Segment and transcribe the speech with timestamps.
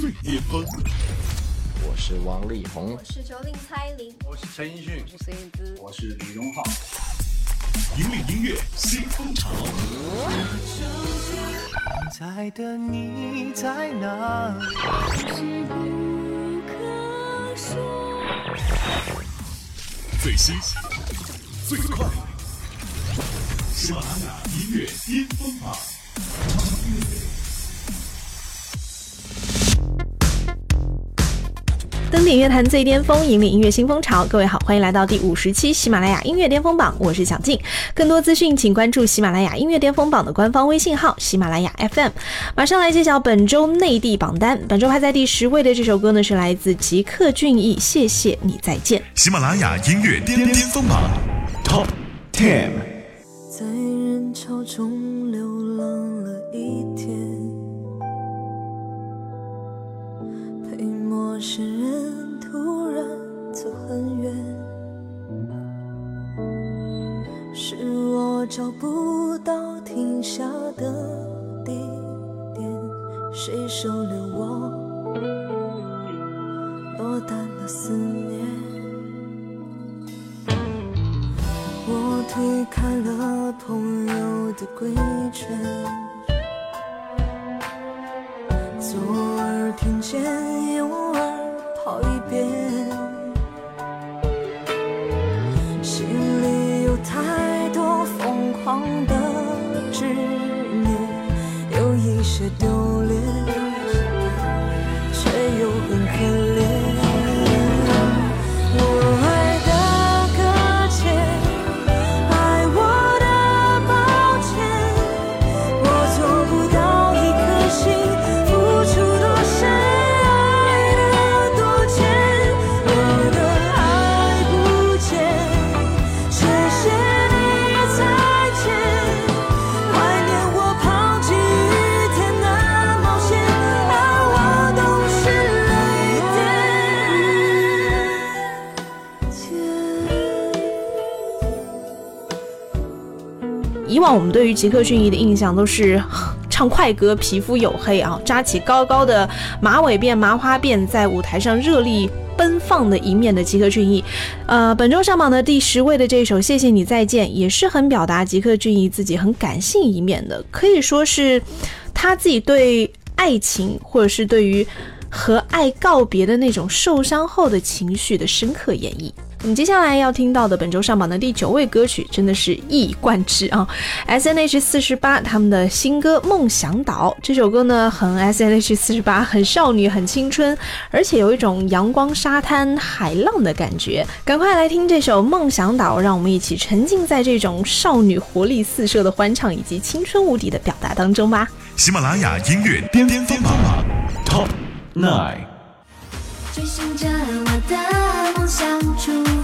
[0.00, 0.64] 最巅峰。
[1.82, 6.62] 我是王力宏，我是九零蔡琳，我是陈奕迅，我是燕姿，我是李荣浩。
[7.96, 9.50] 引领音乐新风潮。
[12.16, 14.62] 在的你在哪里？
[20.22, 20.54] 最新
[21.66, 22.06] 最快，
[23.74, 25.76] 喜马拉雅音乐巅峰榜。
[32.10, 34.24] 登顶乐坛最巅峰，引领音乐新风潮。
[34.24, 37.60] 各位好，欢迎来到第五十期喜马拉雅音乐巅峰榜，我是小静。
[37.94, 42.10] 更多资讯，请关注喜马拉雅音乐巅峰榜的官方微信号喜马拉雅 FM。
[42.56, 48.98] 马上来揭晓本周内地榜单，本周排在第十位的这首歌呢，是来自吉克隽逸，《谢谢你再见》。
[49.14, 51.10] 喜马拉雅音乐巅巅峰榜
[51.62, 51.88] Top
[52.32, 52.70] Ten。
[53.50, 55.42] 在人潮中流
[55.76, 57.10] 浪了一天，
[60.70, 61.77] 陪陌生
[68.48, 70.42] 找不到停下
[70.74, 70.90] 的
[71.62, 71.72] 地
[72.54, 72.66] 点，
[73.30, 74.72] 谁收留我
[76.98, 78.40] 落单的思念？
[81.86, 84.94] 我推开了朋友的规
[85.30, 85.46] 劝，
[88.80, 88.98] 左
[89.36, 90.22] 耳听见，
[90.74, 91.27] 右耳
[143.98, 146.00] 以往我们对于吉克隽逸的印象都是
[146.48, 149.28] 唱快歌，皮肤黝黑啊，扎起高高的
[149.60, 154.04] 马尾辫、麻花辫，在舞台上热力奔放的一面的吉克隽逸。
[154.46, 161.42] 呃，本周上榜的第十位的这首《谢谢你再见》，也是很表达吉克隽逸自己很感性一面的，可以说是
[161.92, 164.64] 他自己对爱情或者是对于
[165.10, 169.10] 和爱告别的那种受伤后的情绪的深刻演绎。
[169.42, 173.66] 我们接下来要听到的本周上榜的第九位歌曲，真的是一以贯之啊
[174.06, 180.58] ！S N H 四十八他们的新歌《梦想岛》这首歌呢，很 S N H 四十八，很少女，很青春，
[180.90, 184.04] 而且有一种阳光、沙滩、海浪的感觉。
[184.24, 191.48] 赶快来听这首《梦想岛》，让我们一起沉浸在这种少女活力四射的欢唱以及青春无敌的表达当中吧。
[191.76, 193.52] 喜马拉雅音乐巅巅峰榜
[194.26, 194.48] Top
[194.96, 195.46] Nine。
[196.52, 199.37] 追寻着我的梦想出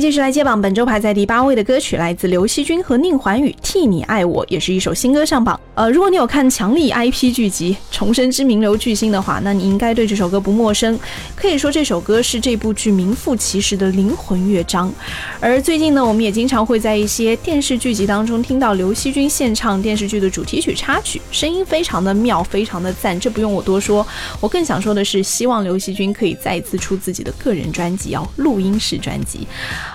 [0.00, 5.58] 继续来接榜，本周排在第八位的歌曲来自刘惜君和宁桓宇，《替你爱我》也是一首新歌上榜。
[5.74, 10.98] 呃，如果你有看强力 IP 剧集《重生之名流巨星》的话，那你应该对这首歌不陌生。
[11.34, 14.92] 可以说这首歌是这部剧名副其实的灵魂乐章。
[15.40, 24.06] 而最近呢，我们也经常会在一些电视剧集当中听到刘惜君献唱电视剧的主题曲插曲，声音非常的妙，非常的赞，这不用我多说。
[24.40, 29.46] 我更想说的是，希望刘惜君可以再次出自己的个人专辑哦，录音室专辑。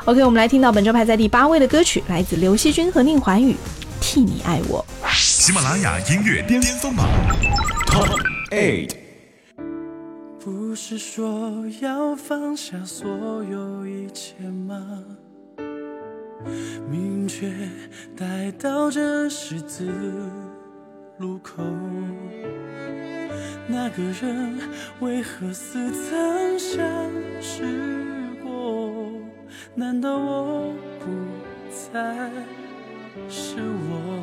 [0.06, 3.54] OK，我们来听到本周排在第八位的歌曲，来自刘惜君和宁桓宇，
[4.00, 4.86] 《替你爱我》。
[5.14, 7.08] 喜马拉雅音乐巅巅峰榜
[7.88, 8.10] Top
[8.52, 8.92] Eight。
[10.40, 13.10] 不不是说要放下所
[13.44, 15.04] 有一切吗？
[16.90, 17.52] 明确
[18.18, 19.92] 带到这十字
[21.18, 21.62] 路口，
[23.68, 24.62] 那个人
[25.02, 26.80] 为何似曾相
[27.42, 27.62] 识
[28.14, 28.21] 过？
[29.76, 31.06] 难道我不
[31.70, 32.30] 再
[33.30, 34.22] 是我？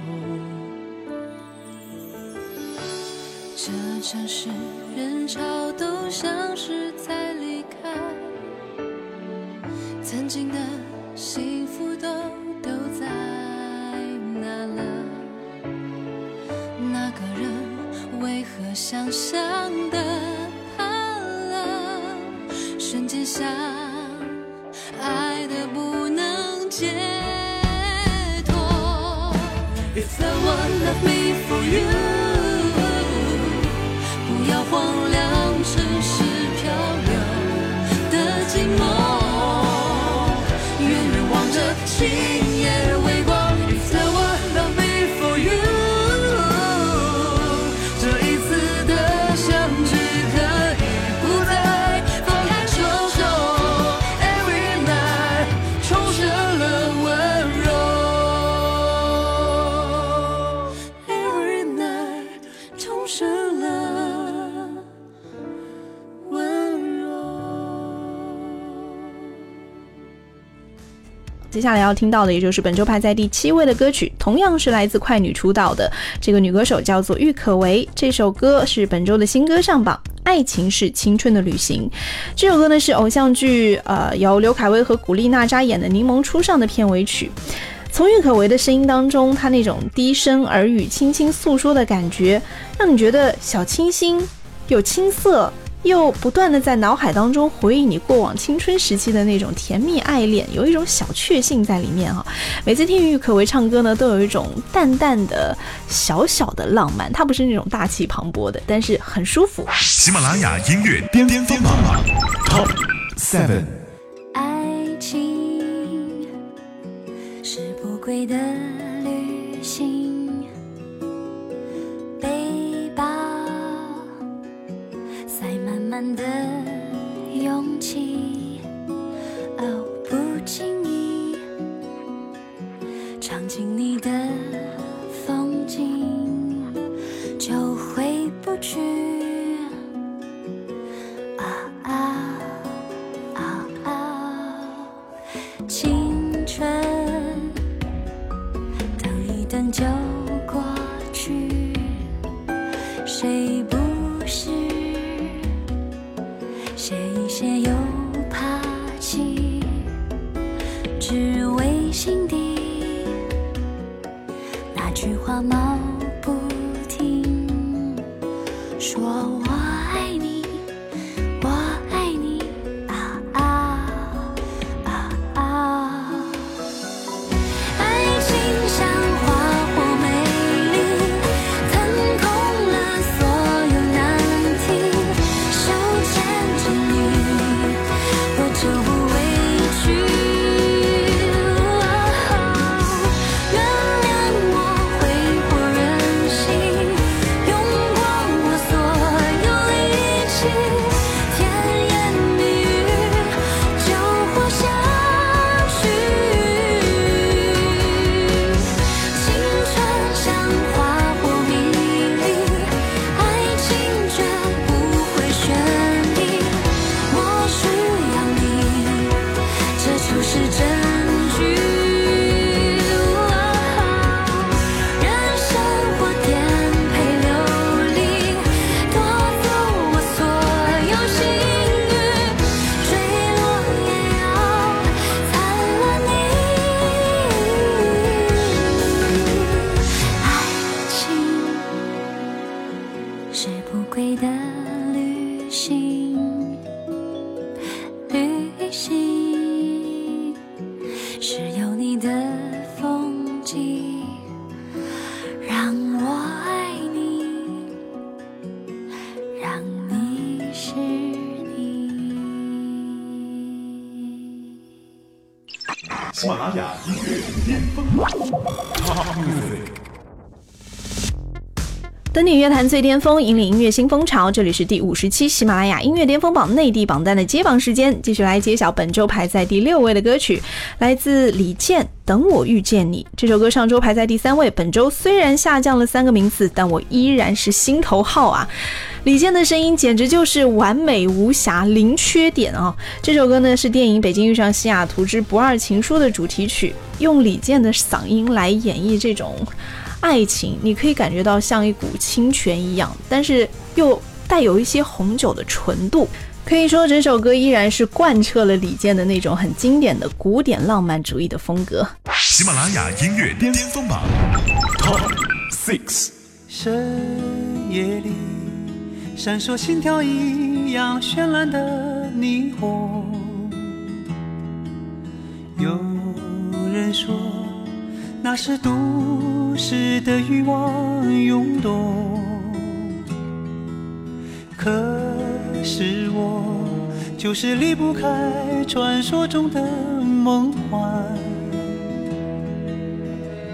[3.56, 4.48] 这城市
[4.96, 7.94] 人潮都像是在离开，
[10.02, 10.56] 曾经的
[11.14, 12.08] 幸福都
[12.62, 13.06] 丢在
[14.40, 14.82] 哪了？
[16.90, 17.52] 那个人
[18.20, 19.38] 为何想象
[19.90, 20.02] 的
[20.76, 21.66] 怕了？
[22.78, 23.46] 瞬间想
[30.88, 31.86] love me for you。
[34.26, 35.20] 不要荒凉
[35.62, 36.24] 城市
[36.56, 36.62] 漂
[37.08, 37.12] 流
[38.10, 38.14] 的
[38.48, 38.80] 寂寞，
[40.80, 41.56] 远远望着
[71.58, 75.90] 接下来要听到的，也就是本周排在第七位的歌曲，同样是来自快女出道的
[76.20, 77.86] 这个女歌手，叫做郁可唯。
[77.96, 81.90] 这首歌是本周的新歌上榜，《爱情是青春的旅行》。
[82.36, 87.28] 这首歌呢是偶像剧呃由刘恺威和古力娜扎演的《柠檬初上》的片尾曲。
[87.90, 92.40] 从郁可唯的声音当中，她那种低声耳语、轻轻诉说的感觉，
[92.78, 94.22] 让你觉得小清新
[94.68, 95.52] 又青涩。
[95.82, 102.24] 又不断的在脑海当中回忆你过往青春时期的那种甜蜜爱恋，有一种小确幸在里面哈。
[102.64, 105.56] 每次听郁可唯唱歌呢，都有一种淡淡的
[105.88, 109.66] 小小的浪漫，它不是那种大气磅礴的，但是很舒服。
[109.80, 111.72] 喜马拉雅音乐巅巅峰榜
[112.46, 112.68] Top
[113.16, 113.64] Seven。
[114.34, 114.44] 爱
[114.98, 116.26] 情
[117.42, 118.36] 是不归的
[149.70, 149.84] 就
[150.50, 150.62] 过
[151.12, 151.72] 去，
[153.04, 153.76] 谁不
[154.26, 154.50] 是
[266.18, 267.86] 喜马拉雅音乐巅峰。
[272.12, 274.28] 登顶乐坛最巅峰，引领音乐新风潮。
[274.28, 280.42] 这里是第五十期喜马拉雅音乐巅峰榜内地榜单的揭榜时间，继续来揭晓本周排在第六位的歌曲，
[280.80, 283.06] 来自李健《等我遇见你》。
[283.16, 288.48] 这首歌上周排在第三位，本周虽然下降了三个名次，但我依然是心头好啊！
[289.08, 292.76] 李健的声音简直就是完美无瑕，零缺点啊！
[293.00, 299.34] 这首歌呢是电影《北京遇上西雅图之不二情书》的主题曲，用李健的嗓音来演绎这种。
[300.00, 303.98] 爱情，你可以感觉到像一股清泉一样，但是又
[304.28, 306.06] 带有一些红酒的纯度。
[306.44, 311.88] 可以说，整首歌依然是贯彻了李健的那种很经典的古典浪漫主义的风格。
[312.12, 314.02] 喜马拉雅音乐巅峰榜
[314.82, 315.00] Top
[315.50, 316.10] Six。
[316.46, 318.12] 深夜里
[319.18, 323.04] 闪烁心跳一样绚烂的霓虹，
[325.58, 325.76] 有
[326.72, 327.16] 人说
[328.22, 328.70] 那是都
[329.56, 332.22] 市的欲望涌动，
[334.56, 334.70] 可
[335.64, 336.64] 是我
[337.18, 338.32] 就是离不开
[338.68, 339.60] 传说中的
[340.00, 341.04] 梦幻，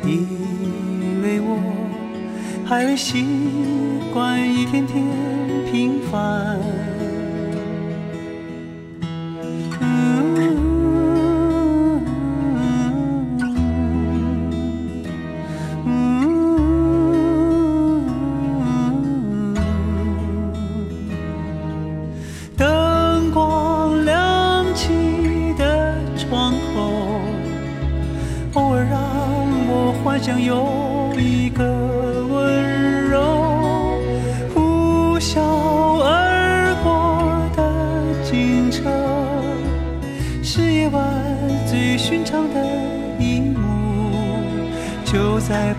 [0.05, 0.29] 因
[1.23, 1.59] 为我
[2.67, 3.25] 还未习
[4.13, 5.03] 惯一天天
[5.75, 6.95] 平凡。
[30.25, 30.94] 想有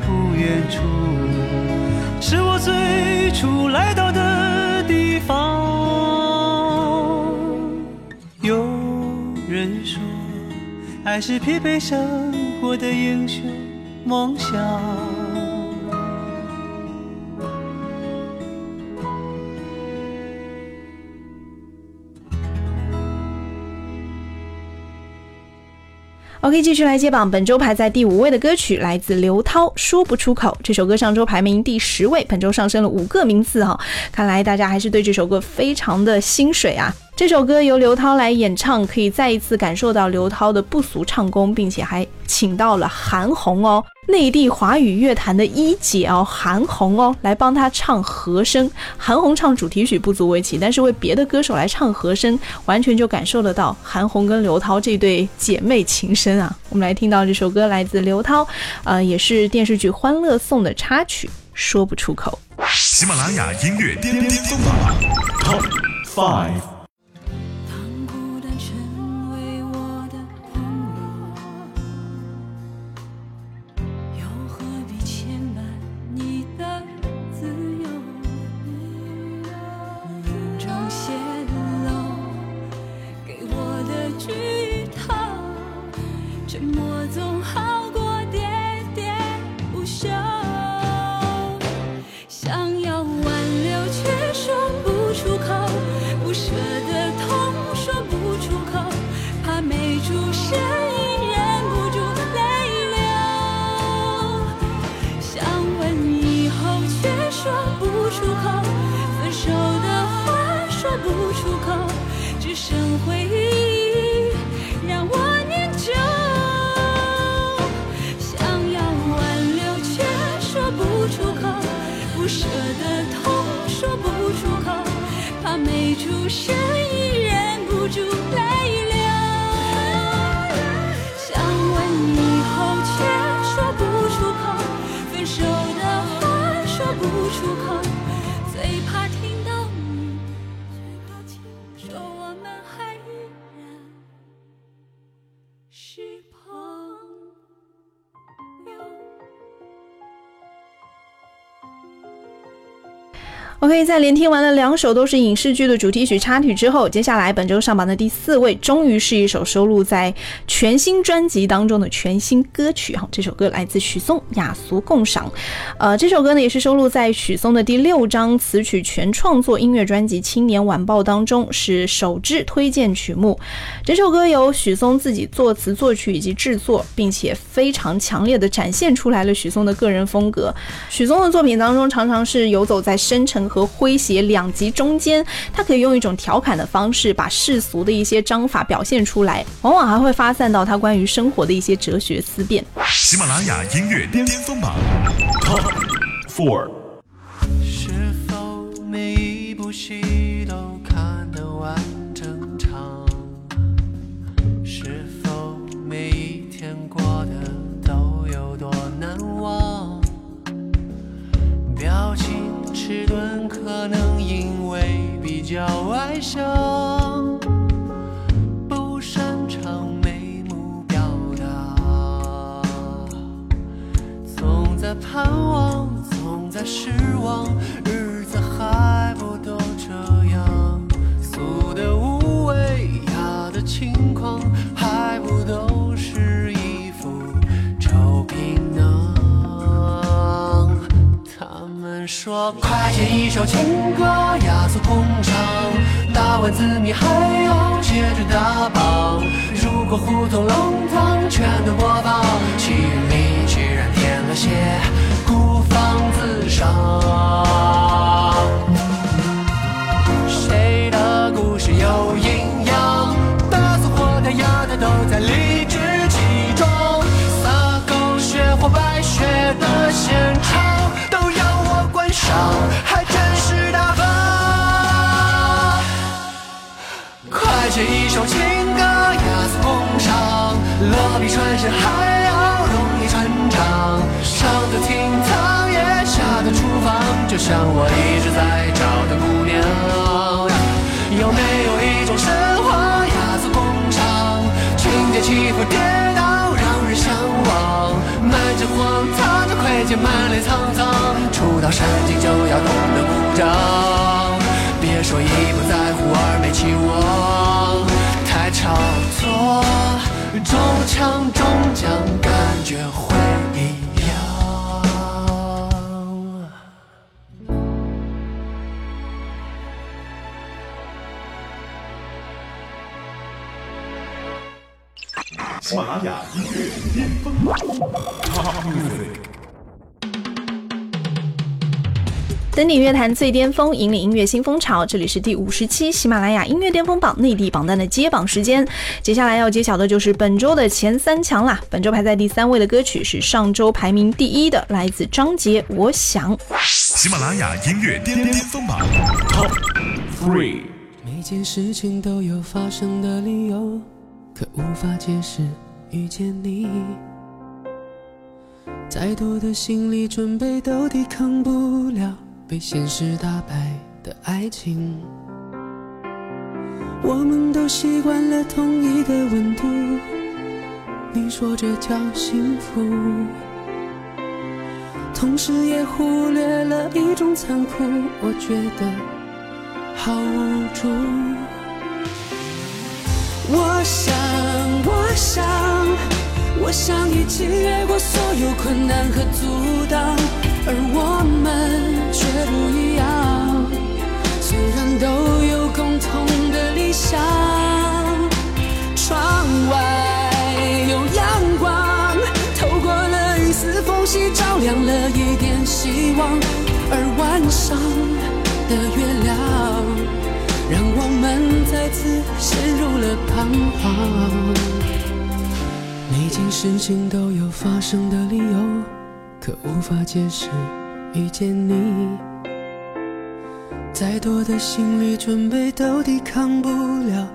[0.05, 0.81] 不远处，
[2.21, 5.63] 是我最初来到的地方。
[8.41, 8.65] 有
[9.49, 10.01] 人说，
[11.03, 13.43] 爱是疲惫生活的英雄。
[14.05, 15.14] 梦想。
[26.45, 27.31] OK，继续来接榜。
[27.31, 30.49] 本周排在第五位的歌曲来自刘涛，《说不出口》。
[30.61, 33.75] 这首歌上周排名第十位，本周上升了五个名次哈。
[34.11, 36.93] 看来大家还是对这首歌非常的心水啊。
[37.15, 48.69] 这首歌由刘涛来演唱，可以再一次感受到刘涛的不俗唱功，并且还请到了韩红哦，内地华语乐坛的一姐哦，韩红哦，来帮她唱和声。
[48.97, 56.53] 韩红唱主题曲不足为奇，但是为别的歌手来唱和声，完全就感受得到韩红跟刘涛这对姐妹情深啊。
[56.67, 58.45] 我们来听到这首歌来自刘涛，
[58.83, 62.37] 呃，也是电视剧《欢乐颂》的插曲，说不出口。
[62.73, 64.75] 喜马拉雅音乐巅巅峰榜
[65.39, 65.63] Top
[66.13, 66.74] Five。
[127.93, 128.14] you
[153.65, 160.13] OK，在连听完了两首都是影视剧的主题曲插曲之后，接下来本周上榜的第四位，终于是一首收录在
[160.45, 163.09] 全新专辑当中的全新歌曲哈。
[163.11, 165.25] 这首歌来自许嵩，《雅俗共赏》。
[165.79, 173.39] 呃，这首歌呢也是收录在许嵩的第六张词曲全创作音乐专辑《青年晚报》当中，是首支推荐曲目。
[173.83, 180.53] 这首歌由许嵩自己作词作曲以及制作，并且非常强烈的展现出来了许嵩的个人风格。
[180.87, 192.65] 许嵩的作品当中常常是游走在深沉和诙谐两极中间，他可以用一种调侃的方式把世俗的一些章法表现出来，往往还会发散到他关于生活的一些哲学思辨。
[192.85, 194.75] 喜马拉雅音乐巅峰榜
[195.41, 195.71] Top
[196.29, 196.69] Four。
[197.63, 197.89] 是
[198.27, 200.01] 否每一部戏
[212.87, 217.39] 迟钝，可能因为比较外向，
[218.69, 221.01] 不擅长眉目表
[221.35, 222.61] 达。
[224.37, 226.91] 总在盼望，总在失
[227.23, 227.47] 望，
[227.85, 228.04] 日
[242.25, 245.35] 说，快写一首情歌，雅俗共赏，
[246.11, 247.05] 打完字谜还
[247.43, 249.23] 要接着打榜。
[249.53, 252.25] 如果胡同弄堂全都播放，
[252.57, 254.49] 戏里居然添了些
[255.27, 256.65] 孤芳自赏。
[260.27, 262.64] 谁的故事有营养？
[287.45, 289.53] 像我一直在找的姑娘。
[291.21, 292.33] 有没有一种神
[292.65, 293.61] 话，雅俗共
[293.91, 294.41] 赏，
[294.75, 295.77] 情节起伏跌
[296.17, 297.13] 宕，让人向
[297.45, 297.93] 往。
[298.25, 300.89] 满身荒唐，这亏欠满脸沧桑，
[301.31, 303.45] 初到山顶就要懂得鼓掌。
[304.81, 307.85] 别说一不在乎二没期望，
[308.25, 308.73] 太炒
[309.21, 309.61] 作，
[310.43, 311.93] 中枪中奖
[325.67, 327.57] 喜马拉雅音乐巅峰榜。
[332.51, 334.85] 登顶乐坛最巅峰，引领音乐新风潮。
[334.85, 338.63] 这里是第五十期喜马拉雅音乐巅峰榜内地榜单的揭榜时间。
[339.01, 341.59] 接下来要揭晓的就是本周的前三强啦。
[341.67, 346.37] 本周排在第三位的歌曲是上周排名第一的，来自张杰《我想》。
[346.61, 348.81] 喜马拉雅音乐巅巅峰榜
[349.29, 349.49] Top
[350.21, 350.59] Three。
[351.03, 353.81] 每件事情都有发生的理由，
[354.37, 355.41] 可无法解释
[355.91, 356.69] 遇见你。
[358.89, 362.13] 再多的心理准备都抵抗不了
[362.47, 363.71] 被现实打败
[364.03, 364.99] 的爱情。
[367.01, 369.67] 我们都习惯了同一个温度，
[371.13, 372.81] 你说这叫幸福，
[375.13, 377.83] 同时也忽略了一种残酷，
[378.21, 378.91] 我觉得
[379.95, 380.89] 好无助。
[383.47, 384.13] 我想，
[384.85, 385.45] 我想，
[386.61, 390.17] 我想一起越过所有困难和阻挡，
[390.65, 393.03] 而我们却不一样。
[394.41, 395.05] 虽然都
[395.45, 397.21] 有共同的理想，
[398.95, 399.13] 窗
[399.69, 399.73] 外
[400.89, 401.25] 有阳
[401.59, 402.17] 光，
[402.59, 405.63] 透过了一丝缝隙，照亮了一点
[412.37, 413.49] 陷入了彷
[413.81, 413.83] 徨。
[416.11, 418.83] 每件事情都有发生的理由，
[419.39, 420.49] 可无法解释
[421.13, 422.17] 遇见你。
[423.93, 427.27] 再多的心理准备都抵抗不了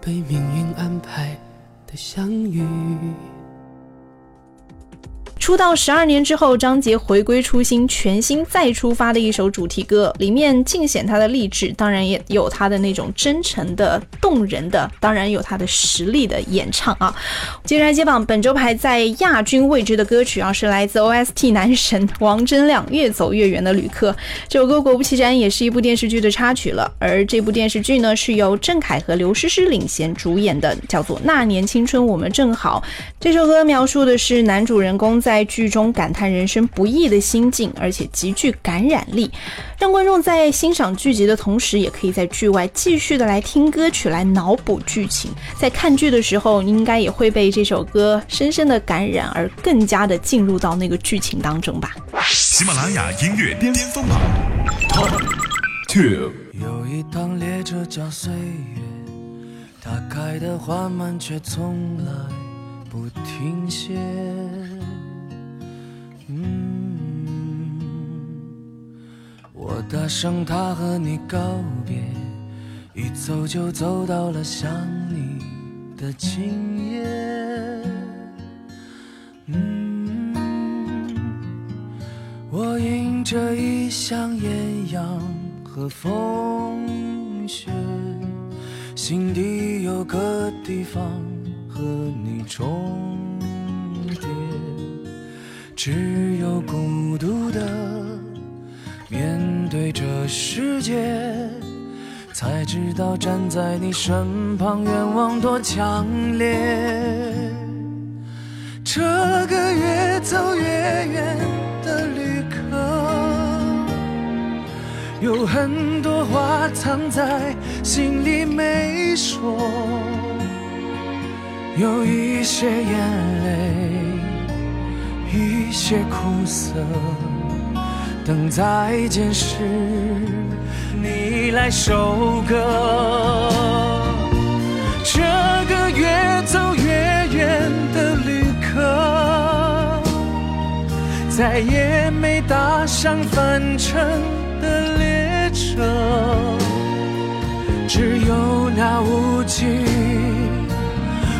[0.00, 1.38] 被命运安排
[1.86, 2.66] 的相遇。
[5.50, 17.12] 出道十二年之后，张杰回归初心，全新再出发的一首主题歌，里面尽显他的励志，当然也有他的那种真诚的、动人的，当然有他的实力的演唱啊。
[17.64, 24.12] 接着来接榜，本周排在亚军位置的歌曲啊，是来自 OST 男神王铮亮《越走越远的旅客》
[24.48, 26.88] 这首歌，果不其然也是一部电视剧的插曲了。
[27.00, 32.80] 而这部电视剧呢，是由郑恺和刘诗诗领衔主演的，叫做《那年青春我们正好》。
[33.18, 39.30] 这首歌描述的是男主人公在剧中感叹人生不易的心境，而且极具感染力，
[39.78, 45.30] 让观众在欣赏剧集的同时，也可以在剧外继续的来听歌曲来脑补剧情。
[45.58, 51.94] 在看剧的时候，应该也会被这首歌深深的感染，而更加的进入到那个剧情当中吧。
[52.28, 54.20] 喜马拉雅音乐巅峰榜
[54.88, 55.10] Top
[55.88, 56.32] Two。
[56.60, 58.82] 有一趟列车叫岁月，
[59.82, 62.12] 它开得缓慢，却从来
[62.90, 63.94] 不停歇。
[69.62, 71.38] 我搭上它和你告
[71.84, 72.02] 别，
[72.94, 74.70] 一走就走到了想
[75.10, 75.44] 你
[75.98, 77.04] 的今夜。
[79.48, 80.34] 嗯，
[82.50, 85.20] 我迎着异乡艳阳
[85.62, 87.70] 和风雪，
[88.96, 91.04] 心底有个地方
[91.68, 93.28] 和你重
[94.08, 94.26] 叠，
[95.76, 97.99] 只有孤独的
[99.10, 100.94] 面对这世界，
[102.32, 106.06] 才知道站在你身旁愿望多强
[106.38, 106.56] 烈。
[108.84, 109.00] 这
[109.48, 111.36] 个越走越远
[111.82, 112.76] 的旅客，
[115.20, 119.58] 有很多话藏在心里没说，
[121.76, 122.94] 有一些眼
[123.44, 123.90] 泪，
[125.34, 126.74] 一些苦涩，
[128.24, 129.56] 等再见时
[131.02, 133.50] 你来收割。
[135.02, 135.20] 这
[135.68, 140.00] 个越走越远的旅客，
[141.28, 143.98] 再也没搭上返程
[144.60, 145.82] 的列车，
[147.88, 149.84] 只有那无尽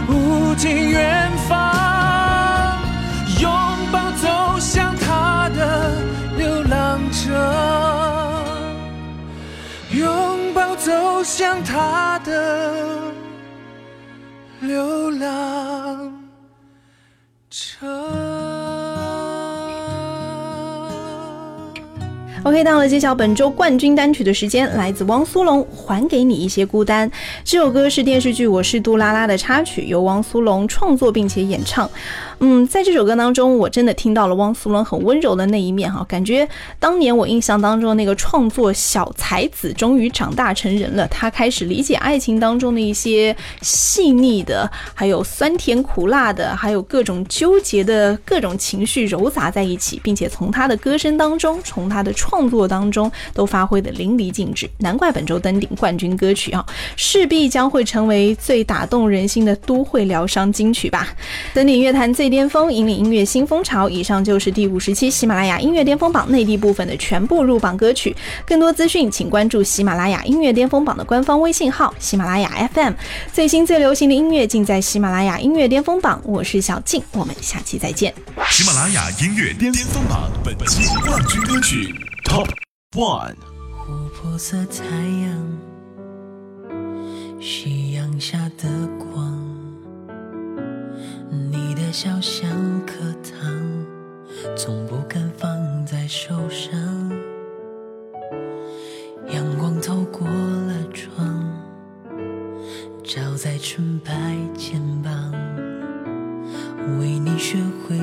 [0.08, 2.78] 无尽远方，
[3.38, 3.50] 拥
[3.92, 4.96] 抱走向
[9.92, 13.10] 拥抱走向他的。
[14.60, 15.89] 流浪
[22.42, 27.09] OK，到了揭晓本周冠军单曲的时间，来自汪苏泷《还给你一些孤单》。
[27.44, 31.88] 这首歌是电视剧《我是杜拉拉》的插曲，由汪苏泷创作并且演唱。
[32.38, 36.48] 嗯，在这首歌当中，我真的听到了汪苏泷很温柔的那一面哈，感觉
[36.79, 56.64] 当年我印象当中那个创作小才子终于长大成人了，他开始理解爱情当中的一些细腻的，还有酸甜苦辣的，还有各种纠结的各种情绪糅杂在一起，并且从他的歌声当中，从他的创创作当中都发挥的淋漓尽致，难怪本周登顶冠军歌曲啊，
[56.94, 61.08] 势必将会成为最打动人心的都会疗伤金曲吧。
[61.52, 63.88] 登顶乐坛最巅峰，引领音乐新风潮。
[63.88, 68.14] 以上就是第五十期喜马拉雅音乐巅峰榜内地部分的全部入榜歌曲。
[68.46, 72.92] 更多资讯，请关注喜马拉雅音乐巅峰榜的官方微信号喜马拉雅 FM。
[73.32, 76.22] 最新最流行的音乐尽在喜马拉雅音乐巅峰榜。
[76.24, 78.14] 我是小静，我们下期再见。
[78.50, 81.92] 喜马拉雅音乐巅峰榜本期冠军歌曲
[82.30, 82.46] Top
[82.94, 83.34] One。
[83.74, 85.58] 琥珀色太阳，
[87.40, 89.36] 夕阳下的光，
[91.50, 92.48] 你的笑像
[92.86, 93.84] 颗糖，
[94.56, 96.70] 从不敢放在手上。
[99.26, 101.52] 阳光透过了窗，
[103.02, 104.12] 照在纯白
[104.56, 105.32] 肩膀，
[107.00, 107.56] 为你学
[107.88, 107.98] 会